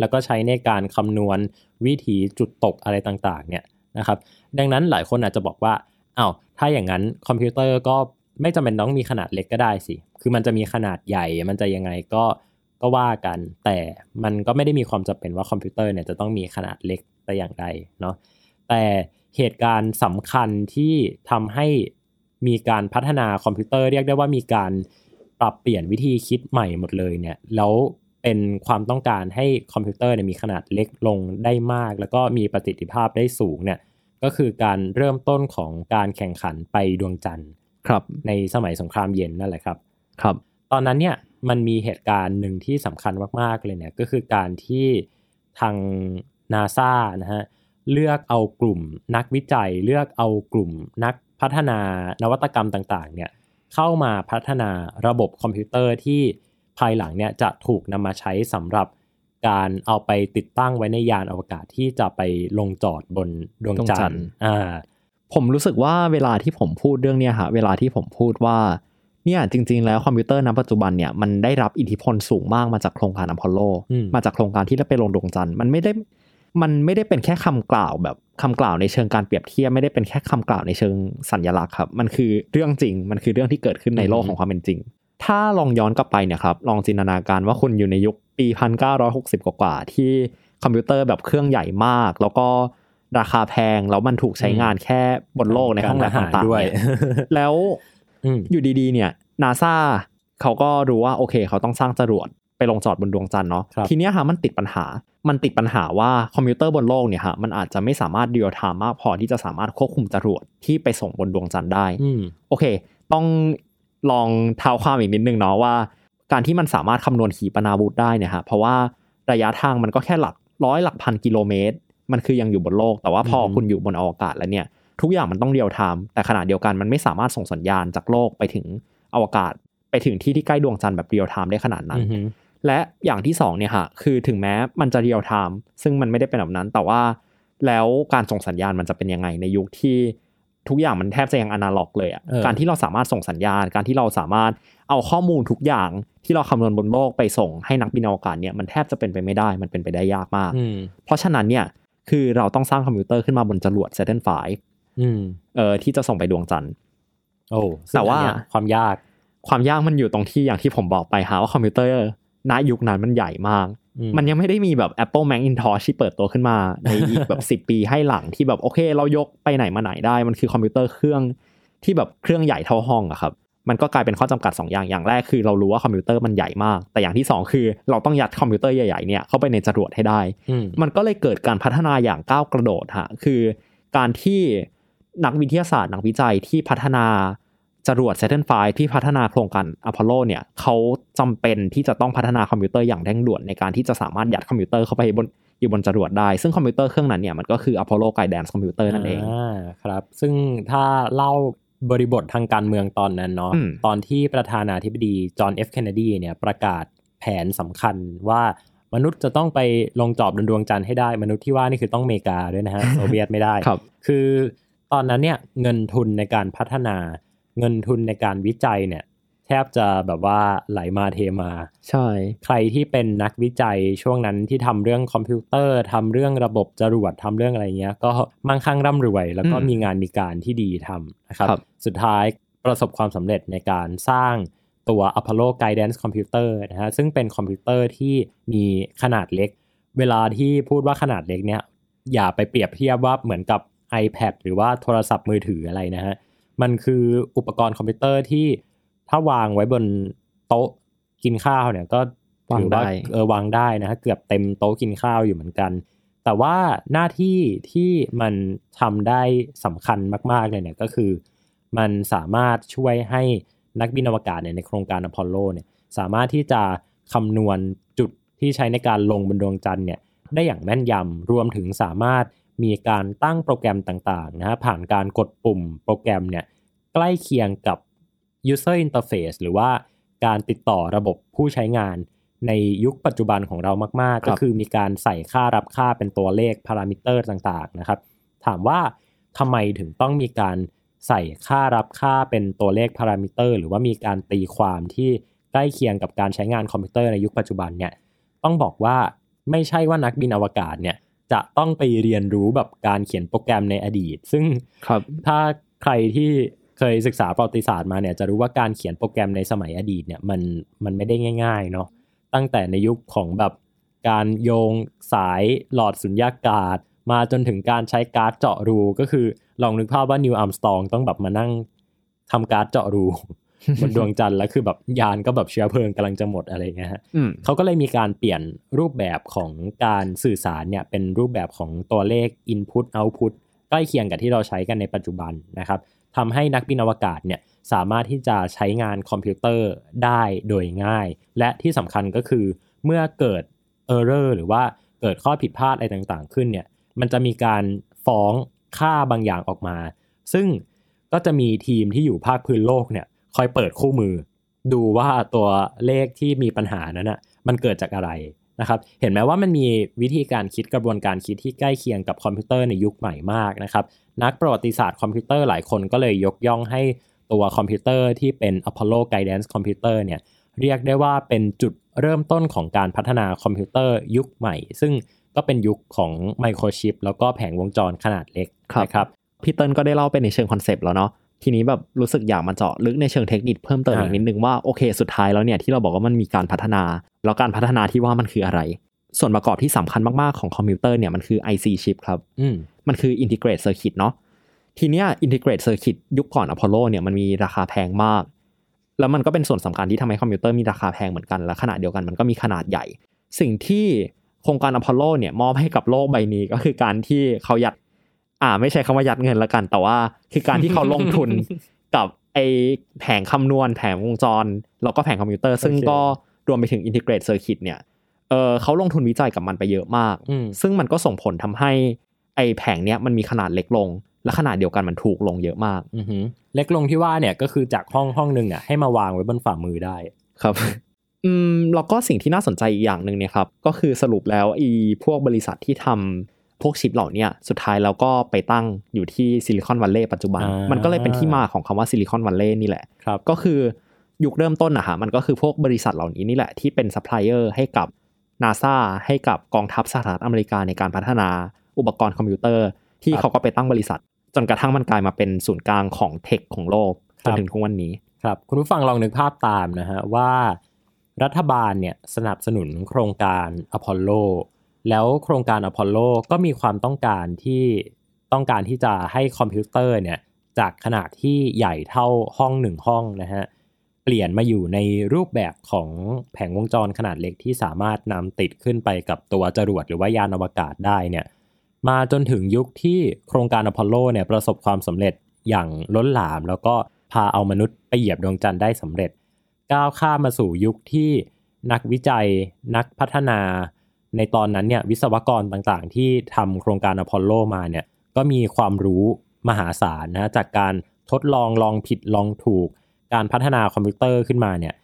[0.00, 1.38] แล้วก็ใช้ในการคำนวณ
[1.86, 3.64] วิถีจุดตกอะไรต่างๆเนี่ย
[3.98, 4.18] นะครับ
[4.58, 5.74] ดังนั้นหลายคนอาจจะบอกว่า
[6.18, 7.96] อ้าวถ้าอย่างนั้นคอมพิวเตอร์ก็
[8.42, 12.24] ไม่จำเป็นต้องมีขนาดเล็กก็ได้สิ คือมันจะมีขนาดใหญ่ มันจะยังไงก็
[12.82, 13.78] ก็ว่ากัน แต่
[14.24, 17.64] มันก็ไม่ได้มีความจำเป็นว่าคอมพิวเตอร์เนี่ยจะต้องมีขนาดเล็กแต่อย่างใด
[18.00, 18.14] เนาะ
[18.68, 18.82] แต่
[19.36, 20.94] เหตุการณ์สำคัญที่
[21.30, 21.66] ทำให้
[22.46, 24.72] มีการพัฒนาคอมพิวเตอร์เรียกได้ว่ามีการ
[25.40, 27.72] ปรับเปลี่ยนวิธีคิดใหม่หมดเลยเนี่ยแล้ว
[28.22, 33.78] เป็นความต้องการให้คอมพิวเตอร์เนี่ยมีขนาดเล็กลงได้มาก แล้วก็มีประสิทธิภาพได้สูงเนี่ย
[34.22, 37.50] ก็คือการเริ่มต้นของการแข่งขันไปดวงจันทร์
[37.88, 39.76] ครับในสมัยสงครามเย็นนั่นแหละครับ
[40.22, 40.36] ครับ
[40.72, 41.16] ตอนนั้นเนี่ย
[41.48, 44.86] มันมีเหตุการณ์หนึ่งที่สำคัญมากๆเลยเนี่ยก็คือการที่
[45.60, 45.76] ทาง
[46.52, 46.92] นาซา
[47.22, 47.44] นะฮะ
[47.92, 48.80] เลือกเอากลุ่ม
[49.16, 50.70] นักวิจัย เลือกเอากลุ่ม
[51.04, 51.78] นักพัฒนา
[52.22, 53.30] นวัตกรรมต่างๆเนี่ย
[53.74, 54.70] เข้ามาพัฒนา
[55.06, 56.20] ระบบคอมพิวเตอร์ที่
[56.78, 58.86] ภายหลังเนี่ยจะถูกนำมาใช้สำหรับ
[59.48, 62.20] การเอาไปติดตั้งไว้ในยานอวกาศที่จะไป
[62.58, 63.28] ลงจอดบน
[63.64, 64.70] ดวงจันทร์ ดวงจันทร์อ่า
[65.34, 68.58] ผมรู้สึกว่าเวลาที่ผมพูดเรื่องเนี้ยฮะเวลาที่ผมพูดว่า
[69.26, 73.58] เนี่ยจริง ๆ แล้วคอมพิวเตอร์ณปัจจุบันเนี่ยมันได้รับอิทธิพลสูงมากมาจากโครงการอพอลโล
[73.92, 75.92] อืมมาจากโครงการที่ได้ไปลงดวงจันทร์มันไม่ได้
[76.62, 80.94] มันไม่ได้เป็นแค่คำกล่าวแบบคำกล่าวในเชิงการเปรียบเทียบไม่ได้เป็นแค่คำกล่าวในเชิง
[81.30, 84.78] สัญลักษณ์ครับมันคือเรื่องจริง มันคือเรื่องที่เกิดขึ้นในโลกของความเป็นจริง
[85.24, 88.46] ถ้าลองย้อนกลับไปเนี่ยครับลองจินตนาการว่าคุณอยู่ในยุคปี
[88.96, 90.10] 1960 กว่าๆที่
[90.62, 92.48] คอมพิวเตอร์แบบเครื่องใหญ่มาก แล้วก็
[93.18, 95.00] ราคาแพงแล้วมันถูกใช้งานแค่
[95.38, 96.84] บนโลกในห้องแล็บต่างๆด้วยเนี่ย
[97.34, 97.54] แล้ว
[98.24, 99.10] อืมอยู่ดีๆ เนี่ย
[99.42, 99.74] นาซา
[100.42, 104.84] เขาก็รู้ว่าโอเค เขาต้องสร้างจรวด ไปลงจอดบนดวงจันทร์เนาะครับทีเนี้ยฮะมันติดปัญหา
[105.28, 112.64] มันติดปัญหาว่าคอมพิวเตอร์บนโลกเนี่ยฮะมันอาจจะไม่สามารถเรียลไทม์มากพอที่จะสามารถควบคุมจรวดที่ไปส่งบนดวงจันทร์ได้อืมโอเค
[113.12, 113.24] ต้อง
[114.10, 115.74] ลองเท้าความอีกนิดนึงเนาะว่า
[116.32, 118.74] การที่มันสามารถคำนวณขีปนาวุธได้เนี่ยฮะเพราะว่า
[119.32, 120.34] ระยะทางมันก็แค่หลัก
[120.64, 121.76] ร้อยหลักพันกิโลเมตร
[122.12, 124.66] มันคือยังอยู่บนโลก แต่ว่าพออือฮึคุณอยู่บนอวกาศแล้วเนี่ย
[125.00, 128.66] ทุกอย่างมันต้องเรียลไทม์แต่ขณะเดียวกันมันไม่สามารถส่งสัญญาณจากโลกไปถึง
[129.14, 129.52] อวกาศ
[129.90, 132.24] ไปถึงที่ที่ใกล้ดวงจันทร์แบบเรียลไทม์ได้ขนาดนั้นอือหือ
[132.66, 137.00] และอย่างที่สองเนี่ยฮะคือถึงแม้มันจะเรียลไทม์ซึ่งมันไม่ได้เป็นแบบนั้น แต่ว่า
[137.66, 139.98] แล้วการส่งสัญญาณมันจะเป็นยังไงในยุคที่
[140.68, 144.52] ทุกอย่างมันแทบจะยังอนาล็อกเลยอะเออการที่เราสามารถส่งสัญญาณ การที่เราสามารถ
[144.88, 145.90] เอาข้อมูลทุกอย่าง
[146.24, 151.64] ที่เราคำนวณบนโลกไปส่งให้นักบินอวกาศเนี่ยมันแทบจะเป็นไปไม่ได้มันเป็นไปได้ยากมากอืมเพราะฉะนั้นเนี่ย
[152.10, 154.30] คือเราต้องสร้างคอมพิวเตอร์ขึ้นมาบนจรวด Saturn V
[155.00, 155.20] อืม
[155.56, 156.72] เอ่อที่จะส่งไปดวงจันทร์
[157.50, 157.62] โอ้
[157.94, 158.94] แต่ว่าซึ่งอันเนี้ยความยาก
[159.48, 162.04] ความยากมันอยู่ตรงที่อย่างที่ผมบอกไปฮะว่าคอมพิวเตอร์
[162.50, 163.66] ณยุคนั้นมันใหญ่มาก
[163.98, 171.22] อืมมันยังไม่ได้มีแบบ Apple Macintosh ที่เปิดตัวขึ้นมา ในอีกแบบ 10 ปีให้หลังที่แบบโอเค เรายกไปไหนมาไหนได้ มันคือคอมพิวเตอร์เครื่อง
[171.84, 173.32] ที่แบบเครื่องใหญ่เท่าห้องอะครับ
[173.68, 183.40] มันก็กลายเป็นข้อจำกัด 2 อย่าง อย่างแรกคือเรารู้ว่าคอมพิวเตอร์มันใหญ่มาก แต่อย่างที่ 2 คือเราต้องยัดคอมพิวเตอร์ใหญ่ๆเนี่ยเข้าไปในจรวดให้ได้อืมมันก็เลยเกิดการพัฒนาอย่างก้าวกระโดดฮะ คือ
[183.96, 184.40] การที่
[185.24, 187.06] นักวิทยาศาสตร์นักวิจัยที่พัฒนา
[187.88, 190.74] จรวด Saturn V ที่พัฒนาโครงการอพอลโลเนี่ยเขา
[191.18, 195.26] จำเป็นที่จะต้องพัฒนาคอมพิวเตอร์อย่างเร่งด่วนในการที่จะสามารถยัดคอมพิวเตอร์เข้าไปบน
[195.60, 200.32] อยู่บนจรวดได้ ซึ่งคอมพิวเตอร์เครื่องนั้นเนี่ยมันก็คือ Apollo Guidance Computer นั่นเองอ่าครับ ซึ่ง
[200.70, 201.32] ถ้าเล่า
[201.90, 206.84] บริบททางการเมืองตอนนั้นเนาะอืมตอนที่ประธานาธิบดีจอห์นเอฟเคนเนดีเนี่ยประกาศ
[207.20, 207.96] แผนสำคัญ
[208.28, 208.42] ว่า
[208.94, 209.60] มนุษย์จะต้องไป
[210.00, 214.26] ลงจอดบนดวงจันทร์ให้ได้ มนุษย์ที่ว่านี่คือต้องอเมริกาด้วยนะฮะโซเวียตไม่ได้ครับ คือ
[214.92, 216.96] ตอนนั้นเนี่ยเงินทุนในการพัฒนา
[217.58, 219.04] เงินทุนในการวิจัยเนี่ย
[219.46, 220.40] แทบจะแบบว่า
[220.70, 221.50] ไหลมาเทมา
[221.88, 222.06] ใช่
[222.44, 228.10] ใครที่เป็นนักวิจัยช่วงนั้นที่ทำเรื่องคอมพิวเตอร์ทำเรื่องระบบจรวดทำเรื่องอะไรเงี้ย ก็
[228.48, 232.24] มั่งคั่งร่ำรวย แล้วก็อืมมีงานมีการที่ดีทำนะครับครับสุดท้าย
[232.64, 234.34] ประสบความสำเร็จในการสร้าง
[234.88, 238.14] ตัว Apollo Guidance Computer นะฮะซึ่งเป็นคอมพิวเตอร์ที่
[238.52, 238.64] มี
[239.02, 239.50] ขนาดเล็ก
[239.98, 241.62] เวลาที่พูดว่าขนาดเล็กเนี่ย
[242.14, 243.60] อย่าไปเปรียบเทียบว่าเหมือนกับ
[244.04, 246.14] iPad หรือว่าโทรศัพท์มือถืออะไรนะฮะ
[246.62, 247.04] มันคือ
[247.36, 248.46] อุปกรณ์คอมพิวเตอร์ที่
[249.08, 249.84] ถ้าวางไว้บน
[250.48, 250.68] โต๊ะ
[251.24, 252.00] กินข้าวเนี่ยก็
[252.58, 255.72] ถือว่าวางได้เออวางได้นะฮะเกือบเต็มโต๊ะกินข้าวอยู่เหมือนกัน
[256.24, 256.56] แต่ว่า
[256.92, 257.38] หน้าที่
[257.70, 257.90] ที่
[258.20, 258.34] มัน
[258.80, 259.22] ทำได้
[259.64, 259.98] สำคัญ
[260.32, 261.10] มาก ๆ เลยเนี่ยก็คือ
[261.78, 263.22] มันสามารถช่วยให้
[263.80, 265.66] นักบินอวกาศเนี่ยในโครงการอพอลโลเนี่ย
[265.98, 266.62] สามารถที่จะ
[267.12, 267.58] คำนวณ
[267.98, 270.00] จุดที่ใช้ในการลงบนดวงจันทร์เนี่ย
[270.34, 272.24] ได้อย่างแม่นยำรวมถึงสามารถ
[272.62, 276.44] มีการตั้งโปรแกรมต่างๆนะฮะผ่านการกดปุ่มโปรแกรมเนี่ย
[276.94, 277.78] ใกล้เคียงกับ
[278.52, 279.68] user interface หรือว่า
[280.24, 281.96] การติดต่อระบบผู้ใช้งาน
[282.46, 282.52] ใน
[282.84, 287.98] ยุคปัจจุบันของเรามากๆครัก็บคือมีการใส่ค่ารับค่าเป็นตัวเลขพารามิเตอร์ต่างๆนะครับ
[288.46, 288.80] ถามว่า
[289.38, 290.56] ทำไมถึงต้องมีการ
[291.08, 295.10] ใส่ค่ารับค่าเป็นตัวเลขพารามิเตอร์ หรือว่ามีการตีความที่
[295.52, 297.92] ใกล้เคียงกับการใช้งานคอมพิวเตอร์ในยุคปัจจุบันเนี่ย
[298.44, 298.96] ต้องบอกว่า
[299.50, 300.96] ไม่ใช่ว่านักบินอวกาศเนี่ย
[301.32, 304.44] จะต้องไปเรียนรู้แบบการเขียนโปรแกรมในอดีต ซึ่ง
[304.86, 305.38] ครับถ้า
[305.82, 306.30] ใครที่
[306.78, 310.40] เคยศึกษาประวัติศาสตร์มาเนี่ยจะรู้ว่าการเขียนโปรแกรมในสมัยอดีตเนี่ยมัน
[310.84, 311.88] มันไม่ได้ง่าย ๆ เนาะ
[312.34, 313.52] ตั้งแต่ในยุคของแบบ
[314.08, 314.72] การโยง
[315.12, 315.42] สาย
[315.74, 316.78] หลอดสุญญากาศ
[317.10, 319.26] มาจนถึงการใช้การ์ดเจาะรู ก็คือ
[319.62, 321.50] ลองนึกภาพว่านีล อาร์มสตรองต้องแบบมานั่ง
[322.32, 323.06] ทำการ์ดเจาะรู
[323.80, 328.40] บนดวงจันทร์แล้วคือแบบยานก็แบบเชื้อเพลิงกำลังจะหมดอะไรอย่างเงี้ยฮะอืมเขาก็เลยมีการเปลี่ยน
[328.78, 329.50] รูปแบบของ
[329.84, 333.32] การสื่อสารเนี่ยเป็นรูปแบบของตัวเลข Input Output
[333.68, 335.80] ใกล้เคียงกับที่เราใช้กันในปัจจุบันนะครับ
[336.16, 337.40] ทำให้นักบินอวกาศเนี่ย
[337.72, 339.70] สามารถที่จะใช้งานคอมพิวเตอร์
[340.04, 342.44] ได้โดยง่าย และที่สำคัญก็คือ
[342.84, 343.42] เมื่อเกิด
[343.96, 344.62] Error หรือว่า
[345.00, 346.66] เกิดข้อผิดพลาดอะไรต่างๆ ขึ้นเนี่ย
[347.00, 347.64] มันจะมีการ
[348.06, 348.32] ฟ้อง
[348.78, 349.76] ค่าบางอย่างออกมา
[350.32, 350.46] ซึ่ง
[351.12, 353.06] ก็จะมีทีมที่อยู่ภาคพื้นโลกเนี่ย
[353.38, 354.14] คอยเปิดคู่มือ
[354.72, 355.48] ดูว่าตัว
[355.86, 358.10] เลขที่มีปัญหานั้นนะมันเกิดจากอะไร
[358.60, 359.66] นะครับ เห็นไหมว่ามันมี
[360.02, 363.84] วิธีการคิดกระบวนการคิดที่ใกล้เคียงกับคอมพิวเตอร์ในยุคใหม่มากนะครับ
[364.22, 366.82] นักประวัติศาสตร์คอมพิวเตอร์หลายคนก็เลยยกย่องให้
[367.32, 370.20] ตัวคอมพิวเตอร์ที่เป็น Apollo Guidance Computer เนี่ย
[370.60, 374.92] เรียกได้ว่าเป็นจุดเริ่มต้นของการพัฒนาคอมพิวเตอร์ยุคใหม่ ซึ่ง
[375.36, 379.06] ก็เป็นยุคของไมโครชิปแล้วก็แผงวงจรขนาดเล็กครับนะครับ
[379.44, 381.10] พี่เติ้ลก็ได้เล่าไปในเชิงคอนเซปต์แล้วเนาะ
[381.42, 386.82] ทีนี้แบบรู้สึกอยากมาเจาะลึกในเชิงเทคนิคเพิ่มเติมอ่าอีกนิดนึงว่าโอเค สุดท้ายแล้วเนี่ยที่เราบอกว่ามันมีการพัฒนา
[387.24, 388.60] แล้วการพัฒนาที่ว่ามันคืออะไร
[389.18, 392.54] ส่วนประกอบที่สำคัญมาก ๆ ของคอมพิวเตอร์เนี่ยมันคือ IC chip ครับอืม
[392.88, 394.12] มันคือ integrate circuit เนาะ
[394.78, 398.22] ทีเนี้ย integrate circuit ยุคก่อนอพอลโลเนี่ยมันมีราคาแพงมาก
[398.98, 402.84] แล้วมันก็เป็นส่วนสำคัญที่ทำให้คอมพิวเตอร์มีราคาแพงเหมือนกันและขณะเดียวกันมันก็มีขนาดใหญ่
[403.40, 403.86] สิ่งที่
[404.44, 407.74] โครงการอพอลโลเนี่ยมอบให้กับโลกใบนี้ก็คือการที่เขายัด
[408.42, 409.96] อ่า ไม่ใช่คำว่ายัดเงินละกัน แต่ว่า
[410.32, 411.28] คือการที่เขาลงทุน
[411.96, 412.38] กับไอ
[413.00, 414.46] แผงคำนวณแผงวงจร
[414.82, 415.98] แล้วก็แผงคอมพิวเตอร์ ซึ่งโอเคก็
[416.48, 417.78] รวมไปถึง integrate circuit เนี่ย
[418.30, 421.72] เออเขาลงทุนวิจัยกับมันไปเยอะมากอืมซึ่งมันก็ส่งผลทำให้
[422.36, 423.88] ไอแผงเนี้ยมันมีขนาดเล็กลง
[424.24, 426.22] และขณะเดียวกันมันถูกลงเยอะมากอือหือ
[426.54, 429.96] เล็กลงที่ว่าเนี่ยก็คือจากห้องห้องหนึ่งอะให้มาวางไว้บนฝ่ามือได้
[430.42, 430.54] ครับ
[431.24, 434.70] อืมแล้วก็สิ่งที่น่าสนใจอีกอย่างหนึ่งเนี่ยครับ ก็คือสรุปแล้วอี
[435.04, 443.58] พวกบริษัทที่ทำ พวกชิปเหล่าเนี้ยสุดท้ายแล้วก็ไปตั้งอยู่ที่ซิลิคอนวัลเลย์ปัจจุบันอ่ามัมันก็เลยเป็นที่มาของคำว่าซิลิคอนวัลเลย์นี่แหละครับก็คือ
[444.24, 447.88] ยุคเริ่มต้นนะฮะมันก็คือพวกบริษัทเหล่านี้นี่แหละที่เป็นซัพพลายเออร์ให้กับ
[448.42, 451.28] นาซาให้กับกองทัพสหรัฐอเมริกาในการพัฒนา
[451.78, 452.66] อุปกรณ์คอมพิวเตอร์
[453.04, 453.98] ที่ครับเขาก็ไปตั้งบริษัท
[454.34, 457.92] จนกระทั่งมันกลายมาเป็นศูนย์กลางของ tech ของโลกครับ จนถึงทุกวันนี้
[458.22, 460.30] ครับคุณผู้ฟังลองนึกภาพตามนะฮะว่า
[461.22, 464.10] รัฐบาลเนี่ยสนับสนุนโครงการอพอลโล
[464.88, 465.98] แล้วโครงการอพอลโล
[466.30, 467.64] ก็มีความต้องการที่
[468.32, 470.18] ต้องการที่จะให้คอมพิวเตอร์เนี่ย
[470.58, 472.06] จากขนาดที่ใหญ่เท่า
[472.38, 473.44] ห้องหนึ่งห้องนะฮะ
[474.04, 474.78] เปลี่ยนมาอยู่ใน
[475.14, 475.88] รูปแบบของ
[476.32, 481.26] แผงวงจรขนาดเล็กที่สามารถนำติดขึ้นไปกับตัวจรวดหรือว่ายานอวกาศได้เนี่ย
[481.88, 485.14] มาจนถึงยุคที่โครงการอพอลโลเนี่ยประสบความสำเร็จ
[485.48, 486.74] อย่างล้นหลาม แล้วก็
[487.12, 489.10] พาเอามนุษย์ไปเหยียบดวงจันทร์ได้สำเร็จ
[489.72, 491.10] ก้าวข้ามมาสู่ยุคที่
[491.72, 492.26] นักวิจัย
[492.76, 493.38] นักพัฒนา
[494.16, 497.84] ในตอนนั้นเนี่ยวิศวกรต่างๆ ที่ทำโครงการอพอลโลมาเนี่ย
[498.16, 499.02] ก็มีความรู้
[499.48, 500.74] มหาศาลนะจากการ
[501.10, 502.68] ทดลองลองผิดลองถูก
[503.14, 504.74] การพัฒนาคอมพิวเตอร์ขึ้นมาเนี่ย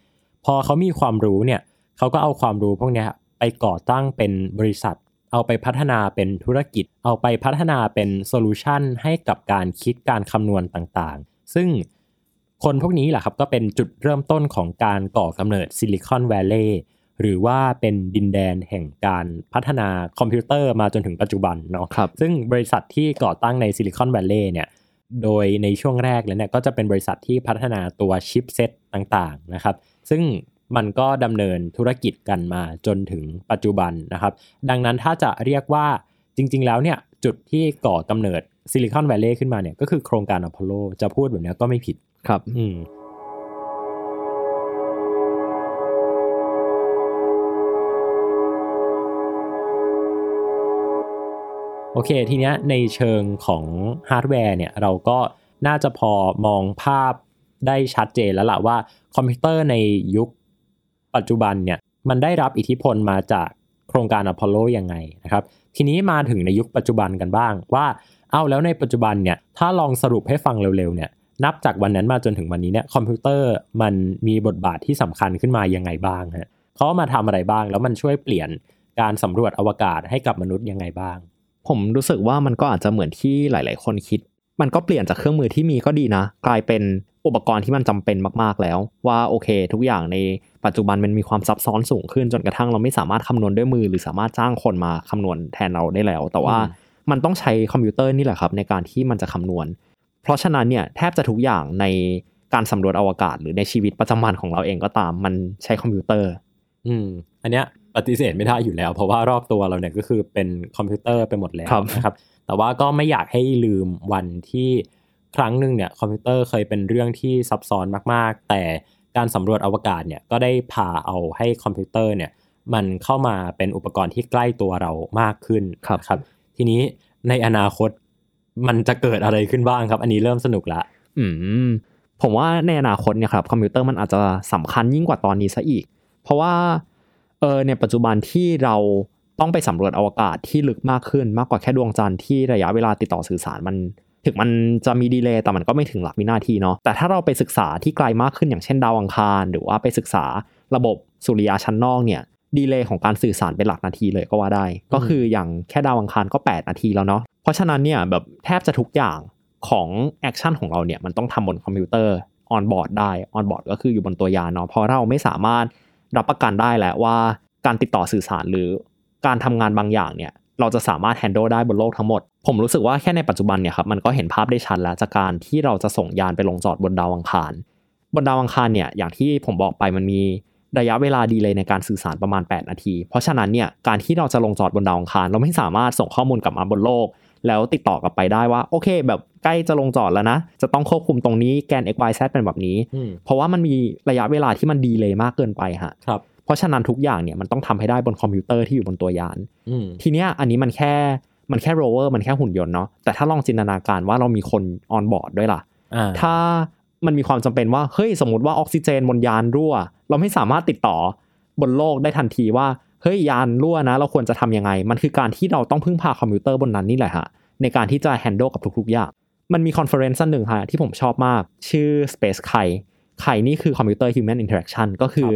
[0.44, 1.60] พอเขามีความรู้เนี่ย
[1.98, 3.04] เขาก็เอาความรู้พวกนี้
[3.38, 4.96] ไปก่อตั้งเป็นบริษัท
[5.32, 11.68] เอาไปพัฒนาเป็นธุรกิจ เอาไปพัฒนาเป็น solution ให้กับการคิดการคำนวณต่างๆ ซึ่ง
[12.64, 16.80] คนพวกนี้แหละครับก็เป็นจุดเริ่มต้นของการก่อกำเนิดซิลิคอนแวลลีย์
[17.20, 24.68] หรือว่าเป็นดินแดนแห่งการพัฒนาคอมพิวเตอร์มาจนถึงปัจจุบันเนาะครับซึ่งบริษัทที่ก่อตั้งในซิลิคอนแวลลีย์เนี่ย
[25.22, 29.76] โดยในช่วงแรกแล้วเนี่ยก็จะเป็นบริษัทที่พัฒนาตัวชิปเซตต่างๆนะครับ
[30.10, 30.22] ซึ่ง
[30.76, 34.32] มันก็ดำเนินธุรกิจกันมาจนถึงปัจจุบันนะครับ
[34.70, 35.86] ดังนั้นถ้าจะเรียกว่า
[36.36, 41.96] จริง ๆ แล้วเนี่ยจุดที่ก่อกำเนิดซิลิคอนแวลลีย์ขึ้นมาเนี่ยก็คือโครงการอพอลโลจะพูดแบบเนี้ยก็ไม่ผิด
[42.28, 42.74] ครับ อืม
[51.94, 53.64] โอเค ทีเนี้ยในเชิงของ
[54.10, 55.18] ฮาร์ดแวร์เนี่ยเราก็
[55.66, 56.12] น่าจะพอ
[56.46, 57.12] มองภาพ
[57.66, 58.76] ได้ชัดเจนแล้วล่ะว่า
[59.16, 59.74] คอมพิวเตอร์ใน
[60.16, 60.28] ยุค
[61.16, 61.78] ปัจจุบันเนี่ย
[62.08, 63.48] มันได้รับอิทธิพลมาจาก
[63.88, 65.42] โครงการอพอลโลยังไงนะครับ
[65.76, 67.86] ทีนี้มาถึงในยุคปัจจุบันกันบ้างว่า
[68.32, 71.10] เอาแล้วในปัจจุบันเนี่ยถ้าลองสรุปให้ฟังเร็วๆเนี่ย
[71.44, 73.52] นับจากวันนั้นมาจนถึงวันนี้เนี่ยคอมพิวเตอร์
[73.82, 73.94] มัน
[74.28, 78.48] มีบทบาทที่สำคัญขึ้นมายังไงบ้างฮะเขามาทำอะไรบ้างแล้วมันช่วยเปลี่ยน
[79.00, 81.18] การสำรวจอวกาศให้กับมนุษย์ยังไงบ้าง
[81.68, 84.20] ผมรู้สึกว่ามันก็อาจจะเหมือนที่หลาย ๆ คนคิด
[84.60, 86.82] มันก็เปลี่ยนจากเครื่องมือที่มีก็ดีนะ กลายเป็น
[87.26, 90.16] อุปกรณ์ที่มันจำเป็นมาก ๆ แล้ว ว่าโอเค ทุกอย่างใน
[90.64, 99.66] ปัจจุบันมันมีความซับซ้อนสูงขึ้นจนกระทั่งเราไม่สามารถคำนวณด้วยมือ หรือสามารถจ้างคนมาคำนวณแทนเราได้แล้ว แต่ว่ามันต้องใช้คอมพิวเตอร์นี่แหละครับในการที่มันจะคำนวณ
[100.22, 101.84] เพราะฉะนั้นเนี่ยแทบจะทุกอย่างใน
[102.54, 106.30] การสำรวจอวกาศหรือในชีวิตประจำวันของเราเองก็ตาม มันใช้คอมพิวเตอร์
[106.86, 107.06] อืม
[107.42, 107.66] อันเนี้ย
[107.96, 112.14] ปฏิเสธไม่ได้อยู่แล้ว เพราะว่ารอบตัวเราเนี่ยก็คือเป็นคอมพิวเตอร์ไปหมดแล้วครับนะครับ
[112.46, 114.70] แต่ว่าก็ไม่อยากให้ลืมวันที่
[115.36, 118.62] ครั้งหนึ่งเนี่ยคอมพิวเตอร์เคยเป็นเรื่องที่ซับซ้อนมาก ๆ แต่
[119.16, 122.30] การสำรวจอวกาศเนี่ยก็ได้พาเอาให้คอมพิวเตอร์เนี่ย
[122.74, 126.18] มันเข้ามาเป็นอุปกรณ์ที่ใกล้ตัวเรามากขึ้นครับครับ
[126.56, 126.80] ทีนี้
[127.28, 127.90] ในอนาคต
[128.66, 130.80] มันจะเกิดอะไรขึ้นบ้างครับ อันนี้เริ่มสนุกละ
[131.18, 131.26] อื
[131.66, 131.68] ม
[132.22, 134.20] ผมว่าในอนาคตเนี่ยครับคอมพิวเตอร์มันอาจจะ
[134.52, 135.84] สำคัญยิ่งกว่าตอนนี้ซะอีก
[136.22, 136.52] เพราะว่า
[136.93, 138.76] เออในปัจจุบันที่เรา
[139.40, 143.76] ต้องไปสำรวจอวกาศที่ลึกมากขึ้นมากกว่าแค่ดวงจันทร์ที่ระยะเวลาติดต่อสื่อสารมัน
[144.24, 144.50] ถึงมัน
[144.86, 150.24] จะมี delay แต่มันก็ไม่ถึงหลักวินาทีเนาะแต่ถ้าเราไปศึกษาที่ไกลมากขึ้นอย่างเช่นดาวอังคาร หรือว่าไปศึกษา
[150.76, 152.22] ระบบสุริยะชั้นนอกเนี่ย
[152.56, 159.18] delay ของการสื่อสารเป็นหลักนาทีเลยก็ว่าได้ ก็คืออย่างแค่ดาวอังคารก็ 8 นาทีแล้วเนาะเพราะฉะนั้นเนี่ยแบบแทบจะทุกอย่าง
[159.68, 159.88] ของ
[160.22, 162.16] action ของเราเนี่ยมันต้องทำบนคอมพิวเตอร์
[162.50, 165.64] on board ได้ on board ก็คืออยู่บนตัวยานเนาะเพราะเราไม่สามารถ
[166.18, 167.16] รับประกันได้แหละว่า
[167.66, 168.68] การติดต่อสื่อสารหรือ
[169.26, 177.52] การทำงานบางอย่างเนี่ยเราจะสามารถ handle ได้บนโลกทั้งหมด ผมรู้สึกว่าแค่ในปัจจุบันเนี่ยครับมันก็เห็นภาพได้ชัดแล้วจากการที่เราจะส่งยานไปลงจอดบนดาวอังคาร
[178.14, 180.20] บนดาวอังคารเนี่ยอย่างที่ผมบอกไปมันมี
[180.78, 187.06] ระยะเวลา delay ในการสื่อสารประมาณ 8 นาที เพราะฉะนั้นเนี่ยการที่เราจะลงจอดบนดาวอังคาร เราไม่สามารถส่งข้อมูลกลับมาบนโลก
[187.46, 193.74] แล้วติดต่อกลับไปได้ว่าโอเค แบบ ใกล้จะลงจอดแล้วนะ จะต้องควบคุมตรงนี้แกน x y z เป็นแบบนี้อืมเพราะว่ามันมี
[194.10, 199.38] ระยะเวลาที่มัน delay มากเกินไปฮะครับเพราะฉะนั้นทุกอย่างเนี่ยมันต้องทำให้ได้บนคอมพิวเตอร์ที่อยู่บนตัวยาน
[199.70, 200.92] อืมทีเนี้ยอันนี้มันแค่
[201.52, 205.60] มันแค่โรเวอร์มันแค่หุ่นยนต์เนาะแต่ถ้าลองจินตนาการว่าเรามีคน on board ด้วยล่ะ
[205.94, 206.34] อ่าถ้า
[207.06, 209.74] มันมีความจำเป็นว่าเฮ้ยสมมติว่าออกซิเจนบนยานรั่ว
[210.08, 210.96] เราไม่สามารถติดต่อ
[211.60, 212.66] บนโลกได้ทันทีว่า
[213.02, 217.26] เฮ้ยยานรั่วนะ เราควรจะทำยังไง มันคือการที่เราต้องพึ่งพาคอมพิวเตอร์บนนั้นนี่แหละฮะ
[217.62, 219.10] ในการที่จะ handle กับทุกๆอย่าง
[219.52, 225.30] มันมี conference หนึ่งฮะที่ผมชอบมาก ชื่อ SpaceCHI CHI นี่คือ Computer Human Interaction ก็คือ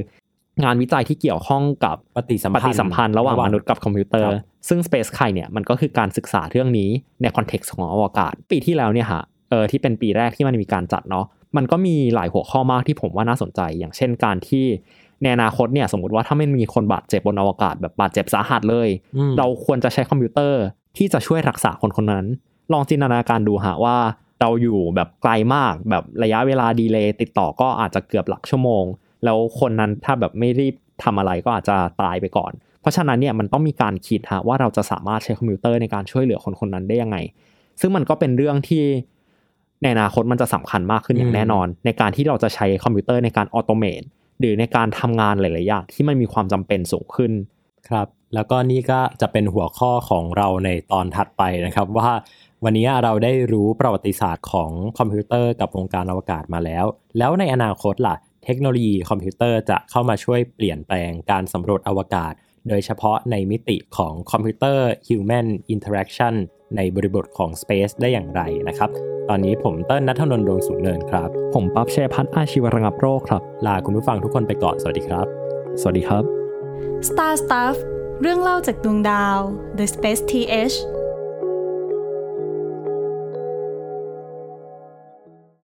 [0.64, 6.90] งานวิจัยที่เกี่ยวข้องกับปฏิสัมพันธ์ ปฏิสัมพันธ์ระหว่างมนุษย์กับคอมพิวเตอคร์รับซึ่ง Space ไข่เนี่ยมันก็คือการศึกษาเรื่องนี้
[7.23, 11.25] ใน context ของอวกาศ ปีที่แล้วเนี่ยฮะเออที่เป็นปีแรกที่มันมีการจัดเนาะ
[11.57, 14.64] มันก็มีหลายหัวข้อมากที่ผมว่าน่าสนใจ อย่างเช่นการที่
[15.23, 20.62] ในอนาคตเนี่ยสมมติว่าถ้าไม่มีคนบาดเจ็บบนอวกาศแบบบาดเจ็บสาหัสเลยอืมเราควรจะใช้คอมพิวเตอร์
[20.97, 22.27] ที่จะช่วยรักษาคนคนนั้น
[22.72, 23.96] ลองจินตนาการดูฮะว่า
[24.40, 28.85] เราอยู่แบบไกลมากแบบระยะเวลา delay ติดต่อก็อาจจะเกือบหลักชั่วโมง
[29.24, 37.16] แล้วคนนั้นถ้าแบบไม่รีบทำอะไรก็อาจจะตายไปก่อน เพราะฉะนั้นเนี่ยมันต้องมีการคิดฮะว่าเราจะสามารถใช้คอมพิวเตอร์ในการช่วยเหลือคนคนนั้นได้ยังไง
[37.81, 38.85] ซึ่งมันก็เป็นเรื่องที่
[39.83, 44.02] ในอนาคตมันจะสำคัญมากขึ้นอย่างแน่นอน ในการที่เราจะใช้คอมพิวเตอร์ในการ automate
[44.40, 47.33] หรือในการทำงานหลายๆอย่างที่มันมีความจำเป็นสูงขึ้น
[47.88, 52.11] ครับ แล้วก็นี่ก็จะเป็นหัวข้อของเราในตอนถัดไปนะครับว่า
[52.64, 56.85] วันนี้เราได้รู้ประวัติศาสตร์ของคอมพิวเตอร์กับวงการอวกาศมาแล้ว
[57.18, 62.33] แล้วในอนาคตล่ะ เทคโนโลยีคอมพิวเตอร์จะเข้ามาช่วยเปลี่ยนแปลงการสำรวจอวกาศ
[62.68, 66.35] โดยเฉพาะในมิติของคอมพิวเตอร์ Human Interaction
[66.77, 68.90] ในบริบทของ Space ได้อย่างไรนะครับ
[69.29, 75.27] ตอนนี้ผมเติ้ลณัฐนนท์ดวงสูงเนินครับ ผมปั๊บแชร์พัฒน์อาชีวระงับโรคครับ ลาคุณผู้ฟังทุกคนไปก่อน สวัสดีครับ
[75.81, 76.23] สวัสดีครับ
[77.09, 77.77] Star Stuff
[78.23, 79.38] เรื่องเล่าจากดวงดาว
[79.79, 80.77] The Space TH